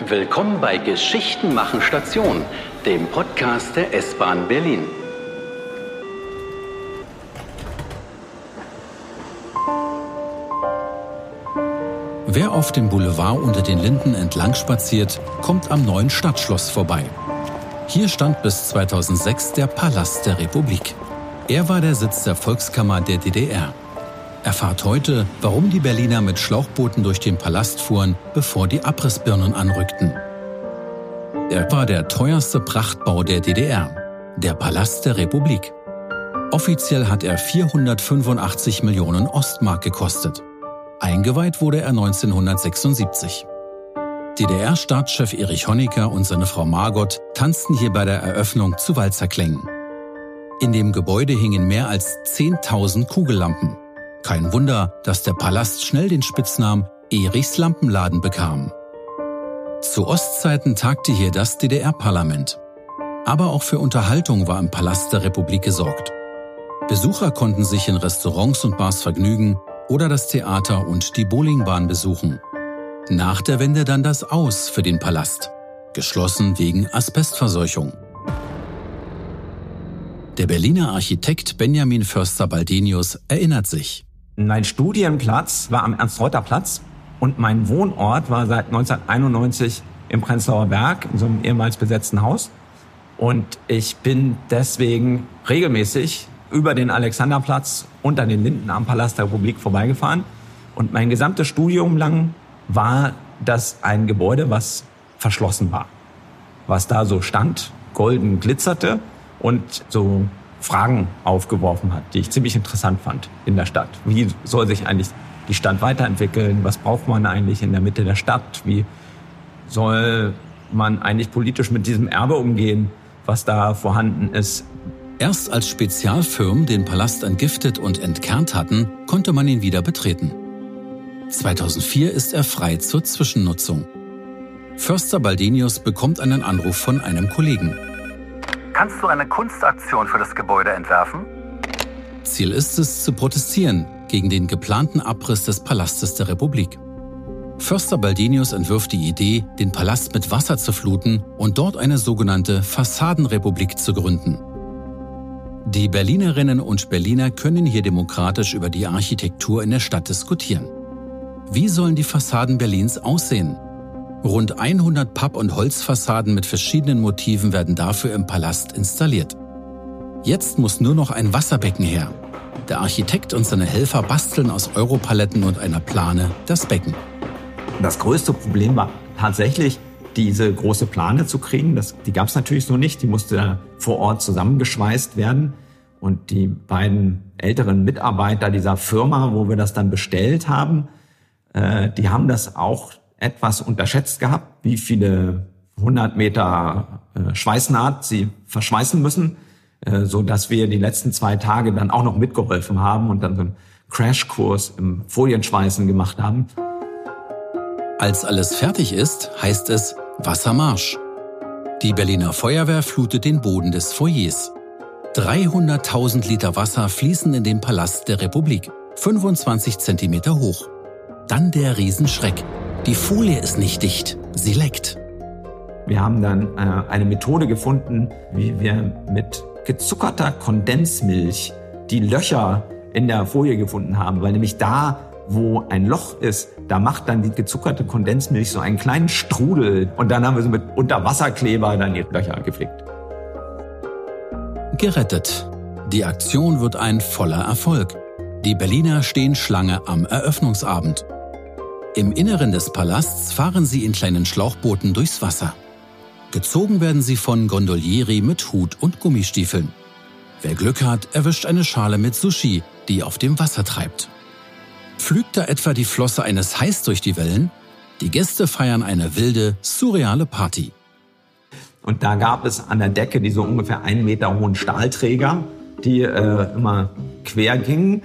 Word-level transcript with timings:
Willkommen 0.00 0.60
bei 0.60 0.78
Geschichten 0.78 1.54
machen 1.54 1.80
Station, 1.80 2.44
dem 2.84 3.06
Podcast 3.06 3.76
der 3.76 3.94
S-Bahn 3.94 4.48
Berlin. 4.48 4.86
Wer 12.26 12.50
auf 12.50 12.72
dem 12.72 12.88
Boulevard 12.88 13.38
unter 13.38 13.62
den 13.62 13.78
Linden 13.78 14.16
entlang 14.16 14.54
spaziert, 14.54 15.20
kommt 15.42 15.70
am 15.70 15.84
neuen 15.84 16.10
Stadtschloss 16.10 16.70
vorbei. 16.70 17.04
Hier 17.86 18.08
stand 18.08 18.42
bis 18.42 18.70
2006 18.70 19.52
der 19.52 19.68
Palast 19.68 20.26
der 20.26 20.40
Republik. 20.40 20.96
Er 21.46 21.68
war 21.68 21.80
der 21.80 21.94
Sitz 21.94 22.24
der 22.24 22.34
Volkskammer 22.34 23.00
der 23.00 23.18
DDR. 23.18 23.72
Erfahrt 24.44 24.84
heute, 24.84 25.26
warum 25.40 25.70
die 25.70 25.80
Berliner 25.80 26.20
mit 26.20 26.38
Schlauchbooten 26.38 27.02
durch 27.02 27.18
den 27.18 27.38
Palast 27.38 27.80
fuhren, 27.80 28.14
bevor 28.34 28.68
die 28.68 28.84
Abrissbirnen 28.84 29.54
anrückten. 29.54 30.12
Er 31.50 31.70
war 31.72 31.86
der 31.86 32.08
teuerste 32.08 32.60
Prachtbau 32.60 33.22
der 33.22 33.40
DDR, 33.40 33.96
der 34.36 34.52
Palast 34.52 35.06
der 35.06 35.16
Republik. 35.16 35.72
Offiziell 36.52 37.06
hat 37.06 37.24
er 37.24 37.38
485 37.38 38.82
Millionen 38.82 39.26
Ostmark 39.26 39.82
gekostet. 39.82 40.42
Eingeweiht 41.00 41.62
wurde 41.62 41.80
er 41.80 41.88
1976. 41.88 43.46
DDR-Staatschef 44.38 45.32
Erich 45.32 45.68
Honecker 45.68 46.12
und 46.12 46.24
seine 46.24 46.46
Frau 46.46 46.66
Margot 46.66 47.20
tanzten 47.34 47.78
hier 47.78 47.90
bei 47.90 48.04
der 48.04 48.22
Eröffnung 48.22 48.76
zu 48.76 48.94
Walzerklängen. 48.94 49.62
In 50.60 50.72
dem 50.72 50.92
Gebäude 50.92 51.32
hingen 51.32 51.66
mehr 51.66 51.88
als 51.88 52.18
10.000 52.26 53.06
Kugellampen. 53.06 53.78
Kein 54.24 54.54
Wunder, 54.54 54.94
dass 55.04 55.22
der 55.22 55.34
Palast 55.34 55.84
schnell 55.84 56.08
den 56.08 56.22
Spitznamen 56.22 56.86
Erichs 57.10 57.58
Lampenladen 57.58 58.22
bekam. 58.22 58.72
Zu 59.82 60.06
Ostzeiten 60.06 60.76
tagte 60.76 61.12
hier 61.12 61.30
das 61.30 61.58
DDR-Parlament. 61.58 62.58
Aber 63.26 63.48
auch 63.48 63.62
für 63.62 63.78
Unterhaltung 63.78 64.48
war 64.48 64.58
im 64.58 64.70
Palast 64.70 65.12
der 65.12 65.24
Republik 65.24 65.60
gesorgt. 65.60 66.10
Besucher 66.88 67.32
konnten 67.32 67.66
sich 67.66 67.88
in 67.88 67.96
Restaurants 67.96 68.64
und 68.64 68.78
Bars 68.78 69.02
vergnügen 69.02 69.58
oder 69.88 70.08
das 70.08 70.28
Theater 70.28 70.86
und 70.86 71.18
die 71.18 71.26
Bowlingbahn 71.26 71.86
besuchen. 71.86 72.40
Nach 73.10 73.42
der 73.42 73.58
Wende 73.58 73.84
dann 73.84 74.02
das 74.02 74.24
Aus 74.24 74.70
für 74.70 74.82
den 74.82 74.98
Palast, 74.98 75.50
geschlossen 75.92 76.58
wegen 76.58 76.86
Asbestverseuchung. 76.86 77.92
Der 80.38 80.46
Berliner 80.46 80.92
Architekt 80.92 81.58
Benjamin 81.58 82.04
Förster-Baldenius 82.04 83.20
erinnert 83.28 83.66
sich. 83.66 84.06
Mein 84.36 84.64
Studienplatz 84.64 85.70
war 85.70 85.84
am 85.84 85.94
Ernst-Reuter-Platz 85.94 86.80
und 87.20 87.38
mein 87.38 87.68
Wohnort 87.68 88.30
war 88.30 88.46
seit 88.46 88.66
1991 88.66 89.80
im 90.08 90.22
Prenzlauer 90.22 90.66
Berg, 90.66 91.06
in 91.12 91.18
so 91.18 91.26
einem 91.26 91.44
ehemals 91.44 91.76
besetzten 91.76 92.20
Haus. 92.20 92.50
Und 93.16 93.60
ich 93.68 93.94
bin 93.98 94.36
deswegen 94.50 95.28
regelmäßig 95.48 96.26
über 96.50 96.74
den 96.74 96.90
Alexanderplatz 96.90 97.86
und 98.02 98.18
an 98.18 98.28
den 98.28 98.42
Linden 98.42 98.70
am 98.70 98.86
Palast 98.86 99.18
der 99.18 99.26
Republik 99.26 99.60
vorbeigefahren. 99.60 100.24
Und 100.74 100.92
mein 100.92 101.10
gesamtes 101.10 101.46
Studium 101.46 101.96
lang 101.96 102.34
war 102.66 103.12
das 103.44 103.78
ein 103.82 104.08
Gebäude, 104.08 104.50
was 104.50 104.82
verschlossen 105.16 105.70
war. 105.70 105.86
Was 106.66 106.88
da 106.88 107.04
so 107.04 107.22
stand, 107.22 107.70
golden 107.92 108.40
glitzerte 108.40 108.98
und 109.38 109.84
so 109.90 110.24
Fragen 110.64 111.08
aufgeworfen 111.24 111.92
hat, 111.92 112.02
die 112.14 112.20
ich 112.20 112.30
ziemlich 112.30 112.56
interessant 112.56 112.98
fand 113.02 113.28
in 113.44 113.54
der 113.54 113.66
Stadt. 113.66 113.90
Wie 114.06 114.28
soll 114.44 114.66
sich 114.66 114.86
eigentlich 114.86 115.08
die 115.46 115.52
Stadt 115.52 115.82
weiterentwickeln? 115.82 116.60
Was 116.64 116.78
braucht 116.78 117.06
man 117.06 117.26
eigentlich 117.26 117.62
in 117.62 117.70
der 117.72 117.82
Mitte 117.82 118.02
der 118.02 118.14
Stadt? 118.14 118.62
Wie 118.64 118.86
soll 119.68 120.32
man 120.72 121.02
eigentlich 121.02 121.30
politisch 121.30 121.70
mit 121.70 121.86
diesem 121.86 122.08
Erbe 122.08 122.36
umgehen, 122.36 122.90
was 123.26 123.44
da 123.44 123.74
vorhanden 123.74 124.34
ist? 124.34 124.64
Erst 125.18 125.52
als 125.52 125.68
Spezialfirmen 125.68 126.64
den 126.64 126.86
Palast 126.86 127.24
entgiftet 127.24 127.78
und 127.78 127.98
entkernt 127.98 128.54
hatten, 128.54 128.88
konnte 129.06 129.34
man 129.34 129.46
ihn 129.46 129.60
wieder 129.60 129.82
betreten. 129.82 130.32
2004 131.28 132.10
ist 132.10 132.32
er 132.32 132.42
frei 132.42 132.78
zur 132.78 133.04
Zwischennutzung. 133.04 133.84
Förster 134.76 135.20
Baldenius 135.20 135.80
bekommt 135.80 136.20
einen 136.20 136.42
Anruf 136.42 136.76
von 136.76 137.02
einem 137.02 137.28
Kollegen. 137.28 137.74
Kannst 138.74 139.00
du 139.00 139.06
eine 139.06 139.26
Kunstaktion 139.26 140.08
für 140.08 140.18
das 140.18 140.34
Gebäude 140.34 140.72
entwerfen? 140.72 141.24
Ziel 142.24 142.50
ist 142.50 142.76
es, 142.80 143.04
zu 143.04 143.12
protestieren 143.12 143.86
gegen 144.08 144.28
den 144.28 144.48
geplanten 144.48 145.00
Abriss 145.00 145.44
des 145.44 145.60
Palastes 145.60 146.16
der 146.16 146.26
Republik. 146.26 146.78
Förster 147.58 147.98
Baldenius 147.98 148.52
entwirft 148.52 148.90
die 148.90 149.08
Idee, 149.08 149.44
den 149.60 149.70
Palast 149.70 150.12
mit 150.12 150.32
Wasser 150.32 150.58
zu 150.58 150.72
fluten 150.72 151.22
und 151.38 151.56
dort 151.56 151.76
eine 151.76 151.98
sogenannte 151.98 152.64
Fassadenrepublik 152.64 153.78
zu 153.78 153.94
gründen. 153.94 154.40
Die 155.66 155.88
Berlinerinnen 155.88 156.58
und 156.58 156.90
Berliner 156.90 157.30
können 157.30 157.66
hier 157.66 157.82
demokratisch 157.82 158.54
über 158.54 158.70
die 158.70 158.88
Architektur 158.88 159.62
in 159.62 159.70
der 159.70 159.80
Stadt 159.80 160.08
diskutieren. 160.08 160.68
Wie 161.48 161.68
sollen 161.68 161.94
die 161.94 162.02
Fassaden 162.02 162.58
Berlins 162.58 162.98
aussehen? 162.98 163.56
Rund 164.24 164.58
100 164.58 165.12
Papp- 165.12 165.36
und 165.36 165.54
Holzfassaden 165.54 166.34
mit 166.34 166.46
verschiedenen 166.46 167.02
Motiven 167.02 167.52
werden 167.52 167.74
dafür 167.74 168.14
im 168.14 168.26
Palast 168.26 168.72
installiert. 168.72 169.36
Jetzt 170.22 170.58
muss 170.58 170.80
nur 170.80 170.94
noch 170.94 171.10
ein 171.10 171.34
Wasserbecken 171.34 171.84
her. 171.84 172.10
Der 172.70 172.80
Architekt 172.80 173.34
und 173.34 173.44
seine 173.44 173.66
Helfer 173.66 174.02
basteln 174.02 174.50
aus 174.50 174.70
Europaletten 174.74 175.44
und 175.44 175.58
einer 175.58 175.78
Plane 175.78 176.30
das 176.46 176.64
Becken. 176.64 176.94
Das 177.82 177.98
größte 177.98 178.32
Problem 178.32 178.76
war 178.76 178.88
tatsächlich, 179.18 179.78
diese 180.16 180.50
große 180.54 180.86
Plane 180.86 181.26
zu 181.26 181.38
kriegen. 181.38 181.76
Das, 181.76 181.94
die 182.06 182.12
gab 182.12 182.28
es 182.28 182.34
natürlich 182.34 182.64
so 182.64 182.78
nicht. 182.78 183.02
Die 183.02 183.06
musste 183.06 183.58
vor 183.76 183.98
Ort 183.98 184.22
zusammengeschweißt 184.22 185.18
werden. 185.18 185.52
Und 186.00 186.30
die 186.30 186.46
beiden 186.46 187.32
älteren 187.36 187.84
Mitarbeiter 187.84 188.50
dieser 188.50 188.78
Firma, 188.78 189.34
wo 189.34 189.50
wir 189.50 189.56
das 189.56 189.74
dann 189.74 189.90
bestellt 189.90 190.48
haben, 190.48 190.88
äh, 191.52 191.90
die 191.90 192.08
haben 192.08 192.26
das 192.26 192.56
auch 192.56 192.92
etwas 193.24 193.62
unterschätzt 193.62 194.20
gehabt, 194.20 194.62
wie 194.62 194.76
viele 194.76 195.46
100 195.78 196.16
Meter 196.16 197.00
äh, 197.14 197.34
Schweißnaht 197.34 198.04
sie 198.04 198.28
verschweißen 198.46 199.00
müssen, 199.00 199.36
äh, 199.80 200.04
so 200.04 200.22
dass 200.22 200.50
wir 200.50 200.68
die 200.68 200.78
letzten 200.78 201.12
zwei 201.12 201.36
Tage 201.36 201.72
dann 201.72 201.90
auch 201.90 202.04
noch 202.04 202.16
mitgeholfen 202.16 202.80
haben 202.80 203.10
und 203.10 203.22
dann 203.22 203.34
so 203.34 203.40
einen 203.42 203.56
Crashkurs 203.90 204.74
im 204.76 205.02
Folienschweißen 205.08 205.86
gemacht 205.86 206.20
haben. 206.20 206.46
Als 207.98 208.24
alles 208.24 208.54
fertig 208.54 208.92
ist, 208.92 209.30
heißt 209.40 209.70
es 209.70 209.96
Wassermarsch. 210.18 210.98
Die 211.82 211.92
Berliner 211.92 212.32
Feuerwehr 212.32 212.82
flutet 212.82 213.24
den 213.24 213.40
Boden 213.40 213.72
des 213.72 213.92
Foyers. 213.92 214.52
300.000 215.14 216.28
Liter 216.28 216.56
Wasser 216.56 216.88
fließen 216.88 217.32
in 217.34 217.44
den 217.44 217.60
Palast 217.60 218.08
der 218.08 218.20
Republik, 218.20 218.70
25 218.96 219.78
Zentimeter 219.78 220.34
hoch. 220.34 220.68
Dann 221.28 221.50
der 221.50 221.78
Riesenschreck. 221.78 222.44
Die 222.86 222.94
Folie 222.94 223.38
ist 223.38 223.58
nicht 223.58 223.82
dicht, 223.82 224.18
sie 224.34 224.52
leckt. 224.52 224.98
Wir 225.86 226.02
haben 226.02 226.20
dann 226.20 226.48
äh, 226.58 226.90
eine 226.90 227.06
Methode 227.06 227.46
gefunden, 227.46 228.10
wie 228.32 228.60
wir 228.60 228.92
mit 229.10 229.42
gezuckerter 229.64 230.32
Kondensmilch 230.32 231.54
die 231.88 232.00
Löcher 232.00 232.62
in 232.92 233.08
der 233.08 233.24
Folie 233.24 233.56
gefunden 233.56 233.98
haben, 233.98 234.20
weil 234.20 234.32
nämlich 234.32 234.58
da, 234.58 234.98
wo 235.28 235.64
ein 235.70 235.86
Loch 235.86 236.20
ist, 236.20 236.50
da 236.68 236.78
macht 236.78 237.08
dann 237.08 237.22
die 237.22 237.30
gezuckerte 237.30 237.84
Kondensmilch 237.84 238.50
so 238.50 238.60
einen 238.60 238.76
kleinen 238.76 239.08
Strudel 239.08 239.90
und 239.96 240.10
dann 240.10 240.26
haben 240.26 240.36
wir 240.36 240.42
so 240.42 240.50
mit 240.50 240.62
Unterwasserkleber 240.76 241.78
dann 241.78 241.94
die 241.94 242.04
Löcher 242.10 242.38
geflickt. 242.42 242.84
Gerettet. 244.76 245.48
Die 245.90 246.04
Aktion 246.04 246.60
wird 246.60 246.76
ein 246.76 247.00
voller 247.00 247.44
Erfolg. 247.44 247.94
Die 248.44 248.54
Berliner 248.54 249.02
stehen 249.02 249.34
Schlange 249.34 249.80
am 249.86 250.04
Eröffnungsabend. 250.04 251.06
Im 251.96 252.10
Inneren 252.10 252.50
des 252.50 252.72
Palasts 252.72 253.32
fahren 253.32 253.66
sie 253.66 253.84
in 253.84 253.92
kleinen 253.92 254.26
Schlauchbooten 254.26 254.94
durchs 254.94 255.22
Wasser. 255.22 255.54
Gezogen 256.32 256.80
werden 256.80 257.02
sie 257.02 257.14
von 257.14 257.46
Gondolieri 257.46 258.20
mit 258.20 258.52
Hut 258.52 258.76
und 258.80 258.98
Gummistiefeln. 258.98 259.68
Wer 260.42 260.56
Glück 260.56 260.82
hat, 260.82 261.06
erwischt 261.12 261.46
eine 261.46 261.62
Schale 261.62 261.96
mit 261.96 262.16
Sushi, 262.16 262.64
die 262.88 263.04
auf 263.04 263.18
dem 263.18 263.38
Wasser 263.38 263.62
treibt. 263.62 264.08
Pflügt 264.98 265.36
da 265.36 265.44
etwa 265.44 265.72
die 265.72 265.84
Flosse 265.84 266.24
eines 266.24 266.60
Hais 266.60 266.82
durch 266.82 267.00
die 267.00 267.16
Wellen? 267.16 267.52
Die 268.00 268.10
Gäste 268.10 268.48
feiern 268.48 268.82
eine 268.82 269.14
wilde, 269.14 269.56
surreale 269.62 270.26
Party. 270.26 270.72
Und 271.82 272.02
da 272.02 272.16
gab 272.16 272.44
es 272.44 272.68
an 272.68 272.80
der 272.80 272.88
Decke 272.88 273.20
diese 273.20 273.40
ungefähr 273.40 273.82
einen 273.82 274.04
Meter 274.04 274.36
hohen 274.36 274.56
Stahlträger, 274.56 275.44
die 275.84 276.02
äh, 276.02 276.54
immer 276.56 276.90
quer 277.24 277.56
gingen. 277.56 278.02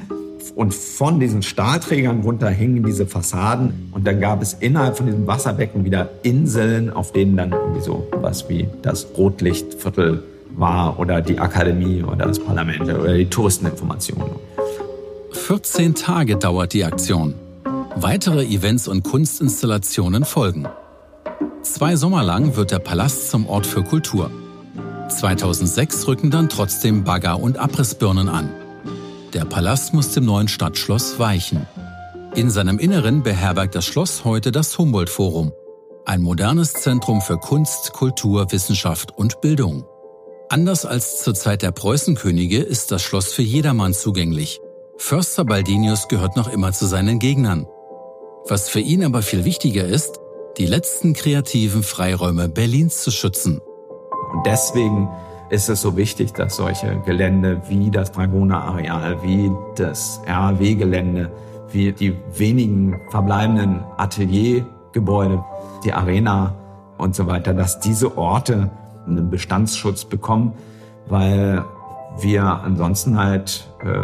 Und 0.55 0.73
von 0.73 1.19
diesen 1.19 1.41
Stahlträgern 1.41 2.21
runter 2.21 2.49
hingen 2.49 2.83
diese 2.83 3.05
Fassaden. 3.05 3.89
Und 3.91 4.05
dann 4.07 4.19
gab 4.19 4.41
es 4.41 4.53
innerhalb 4.53 4.97
von 4.97 5.05
diesem 5.05 5.27
Wasserbecken 5.27 5.85
wieder 5.85 6.09
Inseln, 6.23 6.89
auf 6.91 7.11
denen 7.11 7.37
dann 7.37 7.51
irgendwie 7.51 7.81
so 7.81 8.07
was 8.21 8.49
wie 8.49 8.67
das 8.81 9.07
Rotlichtviertel 9.17 10.23
war 10.55 10.99
oder 10.99 11.21
die 11.21 11.39
Akademie 11.39 12.03
oder 12.03 12.25
das 12.27 12.39
Parlament 12.39 12.81
oder 12.81 13.13
die 13.13 13.25
Touristeninformationen. 13.25 14.35
14 15.31 15.95
Tage 15.95 16.35
dauert 16.35 16.73
die 16.73 16.83
Aktion. 16.83 17.33
Weitere 17.95 18.45
Events 18.45 18.87
und 18.87 19.03
Kunstinstallationen 19.03 20.25
folgen. 20.25 20.67
Zwei 21.63 21.95
Sommer 21.95 22.23
lang 22.23 22.55
wird 22.55 22.71
der 22.71 22.79
Palast 22.79 23.29
zum 23.29 23.47
Ort 23.47 23.65
für 23.65 23.83
Kultur. 23.83 24.31
2006 25.09 26.07
rücken 26.07 26.31
dann 26.31 26.49
trotzdem 26.49 27.03
Bagger 27.03 27.39
und 27.39 27.57
Abrissbirnen 27.57 28.29
an. 28.29 28.49
Der 29.33 29.45
Palast 29.45 29.93
muss 29.93 30.13
dem 30.13 30.25
neuen 30.25 30.47
Stadtschloss 30.47 31.19
weichen. 31.19 31.67
In 32.33 32.49
seinem 32.49 32.79
Inneren 32.79 33.21
beherbergt 33.21 33.75
das 33.75 33.85
Schloss 33.85 34.25
heute 34.25 34.51
das 34.51 34.75
Humboldt-Forum, 34.77 35.53
ein 36.05 36.21
modernes 36.21 36.73
Zentrum 36.73 37.21
für 37.21 37.37
Kunst, 37.37 37.93
Kultur, 37.93 38.51
Wissenschaft 38.51 39.15
und 39.15 39.39
Bildung. 39.41 39.85
Anders 40.49 40.83
als 40.83 41.21
zur 41.21 41.35
Zeit 41.35 41.61
der 41.61 41.71
Preußenkönige 41.71 42.59
ist 42.59 42.91
das 42.91 43.03
Schloss 43.03 43.31
für 43.31 43.43
jedermann 43.43 43.93
zugänglich. 43.93 44.61
Förster 44.97 45.45
Baldinius 45.45 46.07
gehört 46.07 46.35
noch 46.35 46.51
immer 46.51 46.73
zu 46.73 46.87
seinen 46.87 47.19
Gegnern. 47.19 47.67
Was 48.47 48.67
für 48.67 48.79
ihn 48.79 49.03
aber 49.05 49.21
viel 49.21 49.45
wichtiger 49.45 49.85
ist, 49.85 50.19
die 50.57 50.65
letzten 50.65 51.13
kreativen 51.13 51.83
Freiräume 51.83 52.49
Berlins 52.49 53.03
zu 53.03 53.11
schützen. 53.11 53.61
Und 54.33 54.45
deswegen 54.47 55.07
ist 55.49 55.69
es 55.69 55.81
so 55.81 55.97
wichtig, 55.97 56.33
dass 56.33 56.55
solche 56.55 56.99
Gelände 57.05 57.61
wie 57.67 57.89
das 57.89 58.11
Dragoner-Areal, 58.11 59.23
wie 59.23 59.51
das 59.75 60.21
RAW-Gelände, 60.27 61.31
wie 61.71 61.91
die 61.91 62.15
wenigen 62.35 62.99
verbleibenden 63.09 63.83
Ateliergebäude, 63.97 65.43
die 65.83 65.93
Arena 65.93 66.53
und 66.97 67.15
so 67.15 67.27
weiter, 67.27 67.53
dass 67.53 67.79
diese 67.79 68.17
Orte 68.17 68.69
einen 69.07 69.29
Bestandsschutz 69.29 70.05
bekommen, 70.05 70.53
weil 71.07 71.63
wir 72.19 72.43
ansonsten 72.43 73.17
halt 73.17 73.67
äh, 73.83 74.03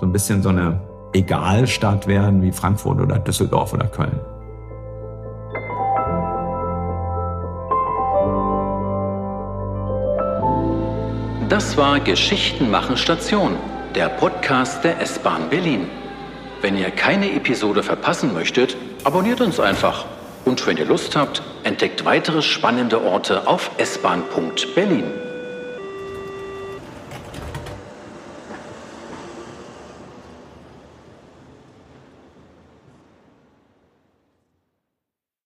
so 0.00 0.06
ein 0.06 0.12
bisschen 0.12 0.42
so 0.42 0.48
eine 0.48 0.80
Egalstadt 1.12 2.06
werden 2.06 2.42
wie 2.42 2.52
Frankfurt 2.52 3.00
oder 3.00 3.18
Düsseldorf 3.18 3.72
oder 3.72 3.86
Köln. 3.86 4.18
Das 11.48 11.76
war 11.76 12.00
Geschichten 12.00 12.72
machen 12.72 12.96
Station, 12.96 13.56
der 13.94 14.08
Podcast 14.08 14.82
der 14.82 15.00
S-Bahn 15.00 15.48
Berlin. 15.48 15.88
Wenn 16.60 16.76
ihr 16.76 16.90
keine 16.90 17.32
Episode 17.32 17.84
verpassen 17.84 18.34
möchtet, 18.34 18.76
abonniert 19.04 19.40
uns 19.40 19.60
einfach. 19.60 20.06
Und 20.44 20.66
wenn 20.66 20.76
ihr 20.76 20.86
Lust 20.86 21.14
habt, 21.14 21.42
entdeckt 21.62 22.04
weitere 22.04 22.42
spannende 22.42 23.00
Orte 23.00 23.46
auf 23.46 23.70
s-bahn.berlin. 23.78 25.04